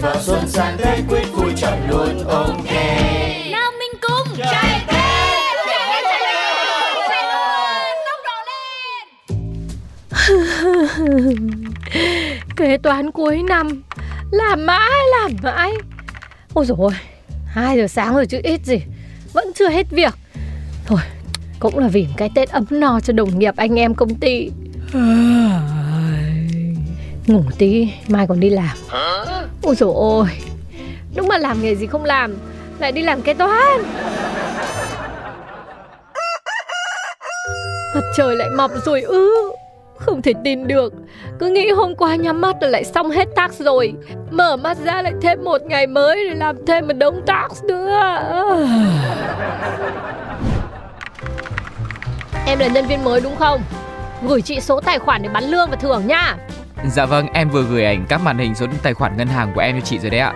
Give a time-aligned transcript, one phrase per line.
[0.00, 2.72] vào xuân sang Tết quyết vui chọn luôn ok
[3.50, 5.00] Nào mình cùng Chạy Tết.
[12.56, 13.82] Kế toán cuối năm
[14.30, 15.72] Làm mãi làm mãi.
[16.54, 16.92] Ôi dồi ôi
[17.46, 18.82] 2 giờ sáng rồi chứ ít gì
[19.32, 20.14] Vẫn chưa hết việc.
[20.86, 21.00] Thôi
[21.58, 24.50] cũng là vì cái Tết ấm no cho đồng nghiệp anh em công ty.
[27.26, 28.76] Ngủ tí mai còn đi làm
[29.70, 30.26] Ôi dồi ôi
[31.16, 32.36] Đúng mà làm nghề gì không làm,
[32.78, 33.82] Lại đi làm kế toán.
[37.94, 39.30] Mặt trời lại mọc rồi ư,
[39.96, 40.92] Không thể tin được.
[41.38, 43.92] Cứ nghĩ hôm qua nhắm mắt là lại xong hết tax rồi,
[44.30, 48.00] Mở mắt ra lại thêm một ngày mới Để làm thêm một đống tax nữa.
[52.46, 53.62] Em là nhân viên mới đúng không?
[54.28, 56.36] Gửi chị số tài khoản để bán lương và thưởng nha.
[56.88, 59.60] Dạ vâng, em vừa gửi ảnh các màn hình số tài khoản ngân hàng của
[59.60, 60.34] em cho chị rồi đấy ạ.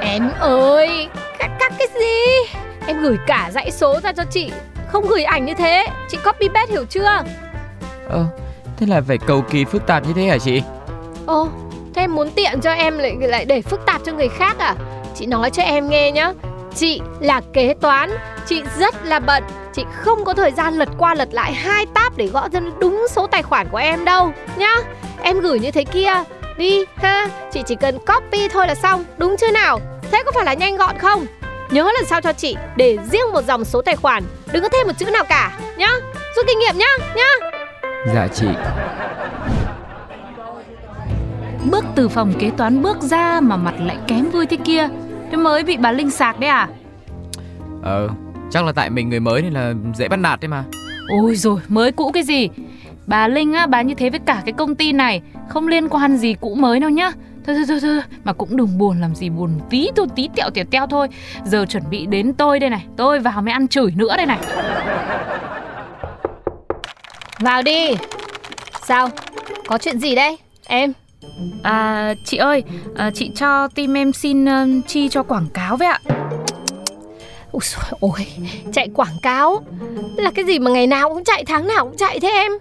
[0.00, 2.50] Em ơi Các, các cái gì?
[2.86, 4.52] Em gửi cả dãy số ra cho chị.
[4.92, 7.22] Không gửi ảnh như thế Chị copy paste hiểu chưa?
[8.08, 8.24] Ơ,
[8.76, 10.62] thế là phải cầu kỳ phức tạp như thế hả chị?
[11.26, 11.48] Ồ
[11.94, 14.74] Thế em muốn tiện cho em lại lại để phức tạp cho người khác à?
[15.14, 16.32] Chị nói cho em nghe nhá.
[16.76, 18.10] Chị là kế toán
[18.46, 22.16] Chị rất là bận Chị không có thời gian lật qua lật lại hai tab
[22.16, 24.74] để gõ ra đúng số tài khoản của em đâu Nhá.
[25.22, 26.12] Em gửi như thế kia
[26.58, 27.28] Đi ha.
[27.52, 29.80] Chị chỉ cần copy thôi là xong Đúng chưa nào?
[30.10, 31.26] Thế có phải là nhanh gọn không?
[31.70, 34.22] Nhớ lần sau cho chị để riêng một dòng số tài khoản
[34.52, 35.90] Đừng có thêm một chữ nào cả Nhá.
[36.36, 37.50] Rút kinh nghiệm nhá Nhá.
[38.14, 38.46] Dạ chị.
[41.70, 44.88] Bước từ phòng kế toán bước ra Mà mặt lại kém vui thế kia.
[45.30, 46.68] Thế mới bị bà Linh sạc đấy à?
[47.82, 48.08] Ờ,
[48.50, 50.64] chắc là tại mình người mới nên là dễ bắt nạt đấy mà.
[51.08, 52.48] Ôi rồi mới cũ cái gì?
[53.06, 56.16] Bà Linh á, bà như thế với cả cái công ty này Không liên quan
[56.16, 57.12] gì cũ mới đâu nhá.
[57.46, 58.02] Thôi thôi thôi, thôi.
[58.24, 61.08] Mà cũng đừng buồn làm gì buồn tí thôi tí tẹo tẹo teo thôi.
[61.44, 64.38] Giờ chuẩn bị đến tôi đây này Tôi vào mới ăn chửi nữa đây này.
[67.40, 67.94] Vào đi.
[68.86, 69.08] Sao?
[69.66, 70.92] Có chuyện gì đây Em
[71.62, 72.62] À chị ơi
[72.96, 76.00] à, Chị cho team em xin um, chi cho quảng cáo với ạ
[77.52, 78.26] Ôi dồi ôi
[78.72, 79.62] Chạy quảng cáo.
[80.16, 82.52] Là cái gì mà ngày nào cũng chạy, tháng nào cũng chạy thế em?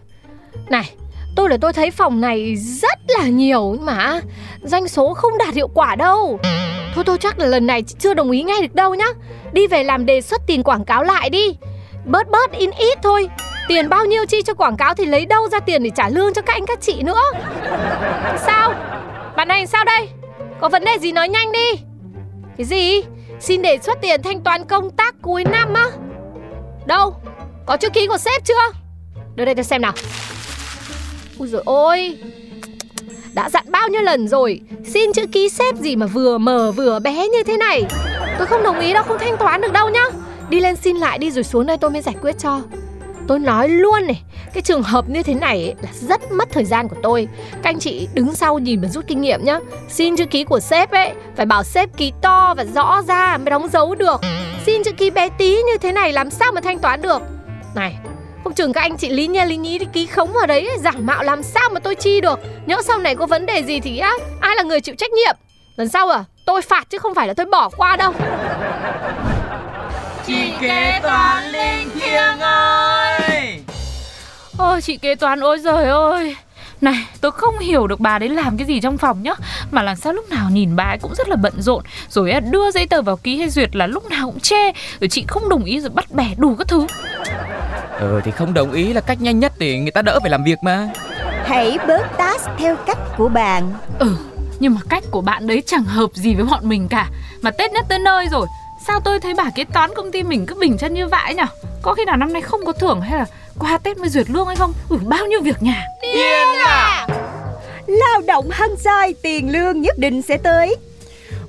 [0.70, 0.92] Này,
[1.36, 4.22] Tôi là tôi thấy phòng này rất là nhiều, Nhưng mà
[4.64, 6.40] doanh số không đạt hiệu quả đâu.
[6.96, 9.06] Thôi tôi chắc là lần này chưa đồng ý ngay được đâu nhá.
[9.54, 11.56] Đi về làm đề xuất tiền quảng cáo lại đi.
[12.06, 13.30] Bớt bớt, in ít thôi.
[13.68, 16.34] Tiền bao nhiêu chi cho quảng cáo thì lấy đâu ra tiền để trả lương
[16.34, 17.24] cho các anh các chị nữa?
[18.46, 18.74] Sao?
[19.36, 20.10] Bạn này sao đây?
[20.62, 21.82] Có vấn đề gì nói nhanh đi.
[22.58, 23.02] Cái gì?
[23.40, 25.86] Xin đề xuất tiền thanh toán công tác cuối năm á.
[26.86, 27.16] Đâu?
[27.66, 28.80] Có chữ ký của sếp chưa?
[29.36, 29.94] Đưa đây tôi xem nào.
[31.38, 32.18] Ui dồi ôi.
[33.34, 34.62] Đã dặn bao nhiêu lần rồi.
[34.86, 37.84] Xin chữ ký sếp gì mà vừa mờ vừa bé như thế này?
[38.38, 40.04] Tôi không đồng ý đâu, Không thanh toán được đâu nhá.
[40.50, 42.62] Đi lên xin lại đi rồi xuống đây tôi mới giải quyết cho.
[43.30, 44.22] Tôi nói luôn này
[44.54, 47.28] Cái trường hợp như thế này ấy, là rất mất thời gian của tôi.
[47.52, 49.60] Các anh chị đứng sau nhìn và rút kinh nghiệm nhá.
[49.90, 53.50] Xin chữ ký của sếp ấy Phải bảo sếp ký to và rõ ra mới
[53.50, 54.22] đóng dấu được.
[54.66, 57.22] Xin chữ ký bé tí như thế này làm sao mà thanh toán được?
[57.76, 57.96] Này
[58.44, 60.92] không chừng các anh chị lý nha lý nhí đi ký khống vào đấy giả
[61.00, 62.40] mạo làm sao mà tôi chi được?
[62.66, 65.36] Nhỡ sau này có vấn đề gì thì á Ai là người chịu trách nhiệm?
[65.76, 68.14] Lần sau à tôi phạt chứ không phải là tôi bỏ qua đâu.
[70.28, 72.89] Chị kế toán Linh Thiêng ơi!
[74.60, 76.36] Ôi chị kế toán ôi giời ơi.
[76.82, 79.34] Này tôi không hiểu được bà đấy làm cái gì trong phòng nhá.
[79.72, 81.84] Mà làm sao lúc nào nhìn bà ấy cũng rất là bận rộn.
[82.10, 85.26] Rồi đưa giấy tờ vào ký hay duyệt là lúc nào cũng chê Rồi chị
[85.28, 86.88] không đồng ý rồi bắt bẻ đủ các thứ.
[88.00, 90.44] Ờ thì không đồng ý là cách nhanh nhất để người ta đỡ phải làm
[90.44, 90.90] việc mà.
[91.46, 93.74] Hãy bớt task theo cách của bạn.
[94.00, 94.16] Ừ
[94.60, 97.10] nhưng mà cách của bạn đấy chẳng hợp gì với bọn mình cả.
[97.42, 98.48] Mà Tết nhất tới nơi rồi
[98.88, 101.44] Sao tôi thấy bà kế toán công ty mình cứ bình chân như vậy nhỉ
[101.82, 103.26] Có khi nào năm nay không có thưởng hay là
[103.60, 104.74] qua Tết mới duyệt lương hay không?
[104.90, 105.86] Ừ bao nhiêu việc nhà.
[106.02, 107.08] Điên à!
[107.88, 110.76] Lao động hăng say Tiền lương nhất định sẽ tới.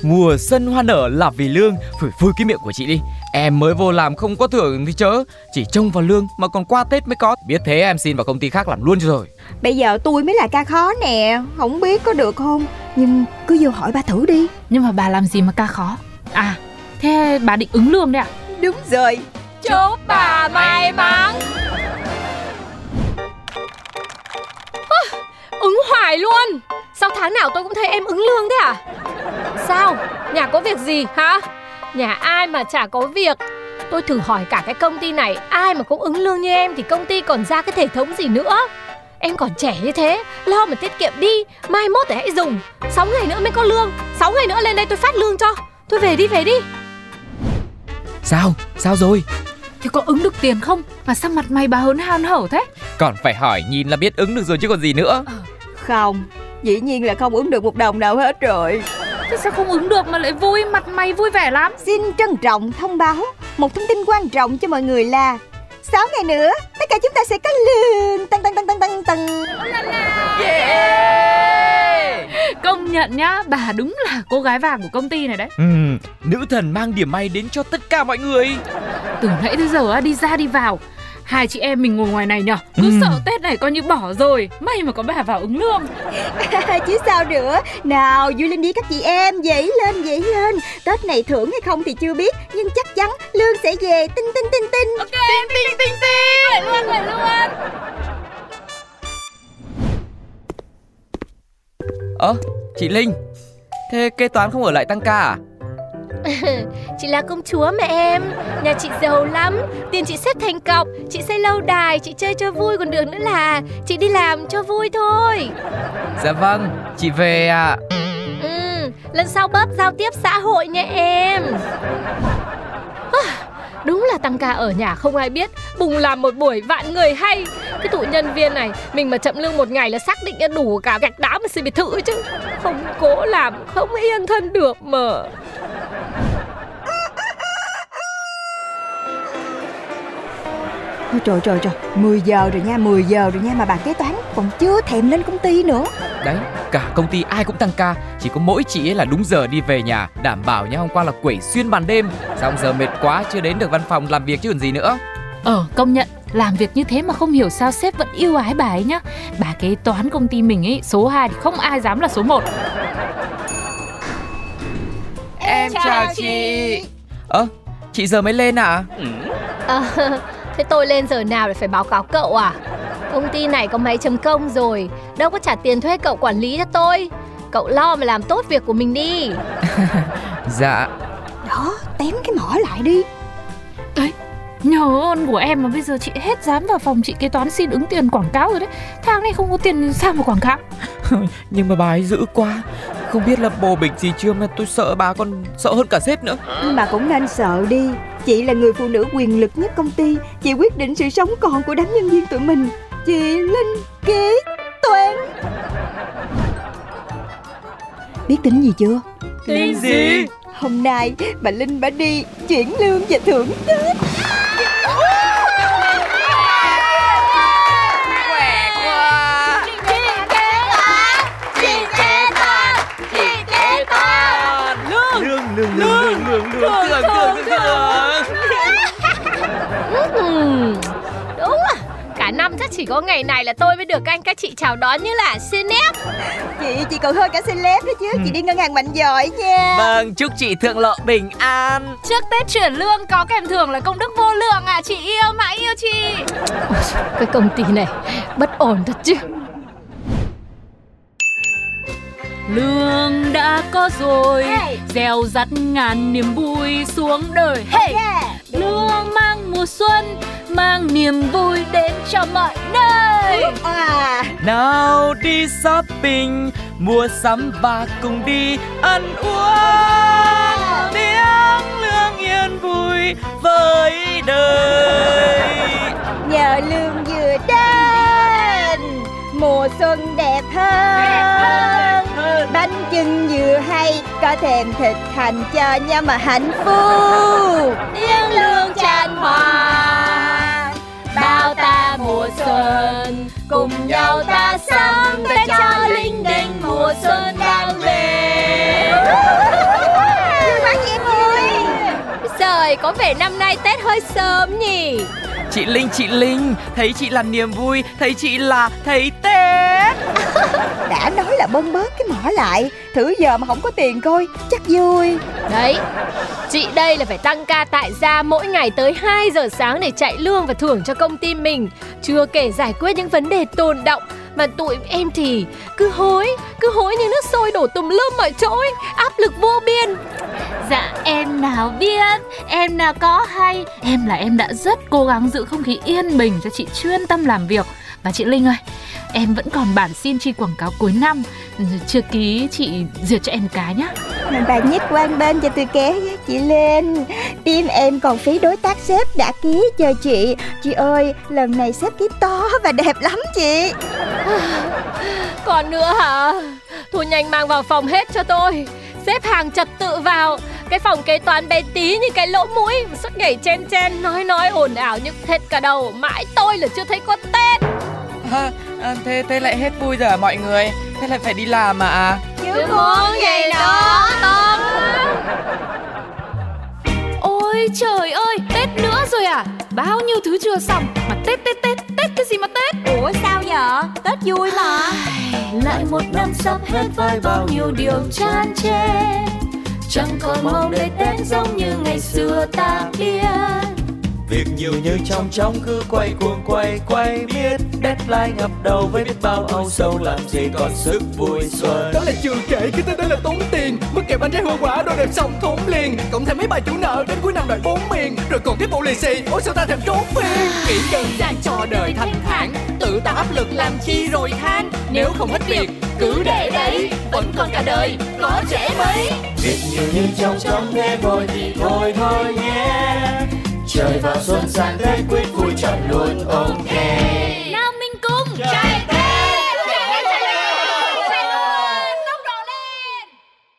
[0.02, 1.76] Mùa xuân hoa nở là vì lương.
[2.00, 3.00] Phủi phui cái miệng của chị đi.
[3.32, 5.24] Em mới vô làm không có thưởng thì chớ.
[5.52, 7.36] Chỉ trông vào lương mà còn qua Tết mới có.
[7.46, 9.26] Biết thế em xin vào công ty khác làm luôn cho rồi.
[9.62, 11.40] Bây giờ tôi mới là ca khó nè.
[11.56, 12.66] Không biết có được không?
[12.96, 14.46] Nhưng cứ vô hỏi ba thử đi.
[14.70, 15.96] Nhưng mà bà làm gì mà ca khó?
[16.32, 16.54] À
[17.00, 18.28] thế bà định ứng lương đấy à
[18.60, 19.18] Đúng rồi.
[19.62, 21.34] Chúc bà may mắn
[26.10, 26.60] Hoài luôn.
[26.94, 28.74] Sao tháng nào tôi cũng thấy em ứng lương thế à?
[29.68, 29.96] Sao?
[30.34, 31.40] Nhà có việc gì hả?
[31.94, 33.38] Nhà ai mà chả có việc?
[33.90, 36.74] Tôi thử hỏi cả cái công ty này Ai mà cũng ứng lương như em
[36.76, 38.58] Thì công ty còn ra cái thể thống gì nữa?
[39.18, 42.58] Em còn trẻ như thế Lo mà tiết kiệm đi Mai mốt thì hãy dùng.
[42.90, 45.54] 6 ngày nữa mới có lương 6 ngày nữa lên đây tôi phát lương cho.
[45.88, 46.54] Tôi về đi về đi.
[48.22, 48.54] Sao?
[48.76, 49.22] Sao rồi?
[49.82, 50.82] Thì có ứng được tiền không?
[51.06, 52.64] Mà sao mặt mày bà hớn hao hở thế?
[52.98, 55.24] Còn phải hỏi nhìn là biết ứng được rồi chứ còn gì nữa
[55.90, 56.24] Không?
[56.62, 58.82] Dĩ nhiên là không ứng được một đồng nào hết rồi.
[59.30, 61.72] Thế sao không ứng được mà lại vui Mặt mày vui vẻ lắm?
[61.86, 63.16] Xin trân trọng thông báo
[63.56, 65.38] Một thông tin quan trọng cho mọi người là
[65.82, 68.26] 6 ngày nữa Tất cả chúng ta sẽ có lương.
[68.26, 69.26] Tăng tăng tăng tăng tăng tăng.
[72.64, 75.48] Công nhận nhá Bà đúng là cô gái vàng của công ty này đấy.
[75.58, 75.64] Ừ,
[76.24, 78.48] Nữ thần mang điểm may đến cho tất cả mọi người.
[79.22, 80.78] Từ nãy tới giờ á, đi ra đi vào
[81.30, 82.56] Hai chị em mình ngồi ngoài này nhở?
[82.76, 82.98] Cứ Ừ.
[83.00, 84.48] sợ Tết này coi như bỏ rồi.
[84.60, 85.82] May mà có bà vào ứng lương.
[86.86, 87.60] Chứ sao nữa.
[87.84, 90.54] Nào vui lên đi các chị em Dậy lên dậy lên.
[90.84, 94.06] Tết này thưởng hay không thì chưa biết Nhưng chắc chắn lương sẽ về.
[94.16, 95.08] Tinh tinh tinh tinh Tinh
[95.48, 95.94] tinh tinh tinh
[96.50, 97.50] Lại luôn lại luôn.
[102.18, 102.34] Ơ,
[102.76, 103.12] chị Linh
[103.92, 105.36] Thế kế toán không ở lại tăng ca à?
[106.98, 108.22] Chị là công chúa mà em.
[108.62, 109.60] Nhà chị giàu lắm.
[109.92, 110.88] Tiền chị xếp thành cọc.
[111.10, 112.78] Chị xây lâu đài Chị chơi cho vui.
[112.78, 115.48] Còn được nữa là Chị đi làm cho vui thôi.
[116.24, 117.76] Dạ vâng, chị về à
[118.42, 121.42] ừ, Lần sau bớt giao tiếp xã hội nha em.
[123.84, 125.50] Đúng là tăng ca ở nhà không ai biết.
[125.78, 127.44] Bùng làm một buổi vạn người hay.
[127.78, 130.80] Cái tụi nhân viên này Mình mà chậm lương một ngày là xác định đủ
[130.82, 132.22] cả gạch đá mà xin biệt thự chứ.
[132.62, 135.22] Không cố làm không yên thân được mà
[141.12, 141.72] Ôi trời trời trời.
[141.94, 145.10] 10 giờ rồi nha 10 giờ rồi nha Mà bà kế toán còn chưa thèm
[145.10, 145.84] lên công ty nữa.
[146.24, 146.36] Đấy,
[146.70, 149.46] cả công ty ai cũng tăng ca Chỉ có mỗi chị ấy là đúng giờ
[149.46, 152.10] đi về nhà Đảm bảo nhá hôm qua là quẩy xuyên ban đêm.
[152.40, 154.98] Xong giờ mệt quá chưa đến được văn phòng làm việc chứ còn gì nữa.
[155.44, 158.54] Ờ công nhận làm việc như thế mà không hiểu sao sếp vẫn yêu ái
[158.54, 159.00] bà ấy nhá.
[159.38, 162.22] Bà kế toán công ty mình ấy Số 2 thì không ai dám là số
[162.22, 162.42] 1
[165.38, 166.84] Em chào chị.
[167.28, 167.46] Ơ,
[167.92, 168.84] chị giờ mới lên à?
[169.66, 169.82] Ờ,
[170.56, 172.52] thế tôi lên giờ nào để phải báo cáo cậu à?
[173.12, 176.40] Công ty này có mấy chấm công rồi, đâu có trả tiền thuê cậu quản
[176.40, 177.10] lý cho tôi.
[177.50, 179.30] Cậu lo mà làm tốt việc của mình đi.
[180.58, 180.88] Dạ.
[181.48, 183.02] Đó tém cái mỏ lại đi.
[184.62, 187.50] Nhờ ơn của em mà bây giờ chị hết dám vào phòng chị kế toán
[187.50, 188.68] xin ứng tiền quảng cáo rồi đấy.
[189.02, 190.58] Tháng này không có tiền sao mà quảng cáo?
[191.50, 192.62] Nhưng mà bà ấy dữ quá.
[193.10, 196.00] Không biết là bồ bịch gì chưa mà tôi sợ bà còn sợ hơn cả
[196.00, 196.36] sếp nữa.
[196.64, 197.90] Nhưng mà cũng nên sợ đi
[198.26, 200.16] Chị là người phụ nữ quyền lực nhất công ty.
[200.42, 202.68] Chị quyết định sự sống còn của đám nhân viên tụi mình.
[203.06, 203.76] Chị Linh
[204.06, 204.34] kế
[204.82, 205.16] toán
[208.28, 209.00] Biết tính gì chưa?
[209.46, 210.26] Tin gì?
[210.54, 213.96] Hôm nay bà Linh bà đi chuyển lương và thưởng Tết.
[225.20, 227.89] Lương, lương, lương, lương, lương, lương, lương, lương, lương.
[232.60, 235.02] Chắc chỉ có ngày này là tôi mới được các anh các chị chào đón
[235.02, 235.94] như là Senep.
[236.60, 238.12] Chị chị còn hơn cả celeb đó chứ.
[238.24, 239.74] Chị đi ngân hàng mạnh giỏi nha.
[239.78, 241.96] Vâng, chúc chị thượng lộ bình an.
[242.08, 244.82] Trước Tết chuyển lương có kèm thưởng là công đức vô lượng à.
[244.82, 246.14] Chị yêu mãi yêu chị.
[246.92, 247.86] Cái công ty này
[248.36, 249.14] bất ổn thật chứ.
[252.54, 254.44] Lương đã có rồi
[254.88, 257.64] Gieo dắt ngàn niềm vui xuống đời.
[257.70, 257.94] Hey!
[258.60, 263.42] Lương mang mùa xuân Mang niềm vui đến cho mọi nơi.
[263.62, 264.24] À.
[264.44, 270.92] Nào đi shopping, mua sắm và cùng đi ăn uống.
[270.92, 275.40] Tiếng lương yên vui với đời.
[276.28, 278.80] Nhờ lương vừa đến
[279.32, 282.06] Mùa xuân đẹp hơn.
[282.52, 283.58] Bánh chưng vừa
[284.30, 287.74] Có thêm thịt hành cho nhau mà hạnh phúc.
[287.94, 290.72] Tiếng lương tràn hòa
[291.16, 297.80] bao ta mùa xuân cùng nhau ta sắm tết cho linh đình mùa xuân đang
[297.80, 298.92] về.
[302.38, 305.04] Trời, có vẻ năm nay Tết hơi sớm nhỉ?
[305.50, 309.12] Chị Linh, chị Linh, thấy chị là niềm vui, thấy chị là thấy.
[310.90, 314.26] Đã nói là bơm bớt cái mỏ lại thử giờ mà không có tiền coi
[314.50, 315.18] chắc vui.
[315.50, 315.76] Đấy,
[316.50, 319.90] chị đây là phải tăng ca tại gia mỗi ngày tới 2 giờ sáng để
[319.90, 321.68] chạy lương và thưởng cho công ty mình.
[322.02, 324.02] Chưa kể giải quyết những vấn đề tồn động
[324.36, 325.46] mà tụi em thì
[325.76, 329.32] cứ hối, cứ hối như nước sôi đổ tùm lum mọi chỗ ấy, áp lực
[329.40, 329.96] vô biên.
[330.70, 332.00] Dạ em nào biết
[332.48, 333.64] Em nào có hay.
[333.82, 337.06] Em là em đã rất cố gắng giữ không khí yên bình Cho chị chuyên
[337.06, 337.66] tâm làm việc
[338.02, 338.56] Và chị Linh ơi
[339.12, 341.22] Em vẫn còn bản xin chi quảng cáo cuối năm.
[341.86, 343.88] Chưa ký chị duyệt cho em cái nhá.
[344.48, 347.04] Bà nhất quan bên cho tôi ké với chị lên
[347.44, 350.36] Team em còn phí đối tác sếp đã ký cho chị.
[350.62, 353.72] Chị ơi lần này sếp ký to và đẹp lắm chị.
[355.44, 356.32] Còn nữa hả?
[356.92, 358.66] Thôi nhanh mang vào phòng hết cho tôi.
[359.06, 360.38] Xếp hàng trật tự vào
[360.70, 364.24] Cái phòng kế toán bé tí như cái lỗ mũi Suốt ngày chen chen nói
[364.24, 365.92] nói ồn ào nhức hết cả đầu.
[365.96, 367.68] Mãi tôi là chưa thấy có Tết
[368.32, 368.50] À,
[368.82, 370.70] à, thế thế lại hết vui rồi à mọi người?
[371.00, 372.18] Thế lại phải đi làm mà à?
[372.42, 374.60] Chứ muốn ngày đó Tom
[377.20, 379.44] Ôi trời ơi Tết nữa rồi à?
[379.70, 380.86] Bao nhiêu thứ chưa xong?
[381.08, 382.96] Mà Tết Tết Tết Tết cái gì mà Tết?
[383.00, 383.88] Ủa sao vậy?
[384.04, 384.78] Tết vui mà.
[385.64, 388.88] Lại một năm sắp hết với bao nhiêu điều chán chê
[389.90, 393.69] chẳng còn mong để tết giống như ngày xưa ta biết
[394.30, 399.04] việc nhiều như trong trong cứ quay cuồng quay quay biết deadline ngập đầu với
[399.04, 401.90] biết bao âu sầu làm gì còn sức vui xuân.
[401.94, 403.78] Đó là chưa kể cái tên đó là tốn tiền.
[403.94, 405.96] Mất kẹp bánh trái hoa quả đồ đẹp xong thốn liền.
[406.12, 408.16] Cộng thêm mấy bài chủ nợ đến cuối năm đợi bốn miền.
[408.30, 411.34] Rồi còn tiếp bộ lì xì Ôi sao ta thèm trốn phiền Nghĩ đơn giản
[411.42, 412.54] cho đời thanh thản.
[412.80, 414.70] Tự tạo áp lực làm chi rồi than.
[414.92, 416.90] Nếu không hết việc cứ để đấy.
[417.12, 419.10] Vẫn còn cả đời có trẻ mấy.
[419.42, 423.39] Việc nhiều như trong trong thế vội thì thôi thôi nhé
[423.72, 426.72] trời vào xuân sang tết quyết vui chọn luôn ok
[427.52, 428.69] nào mình cùng trai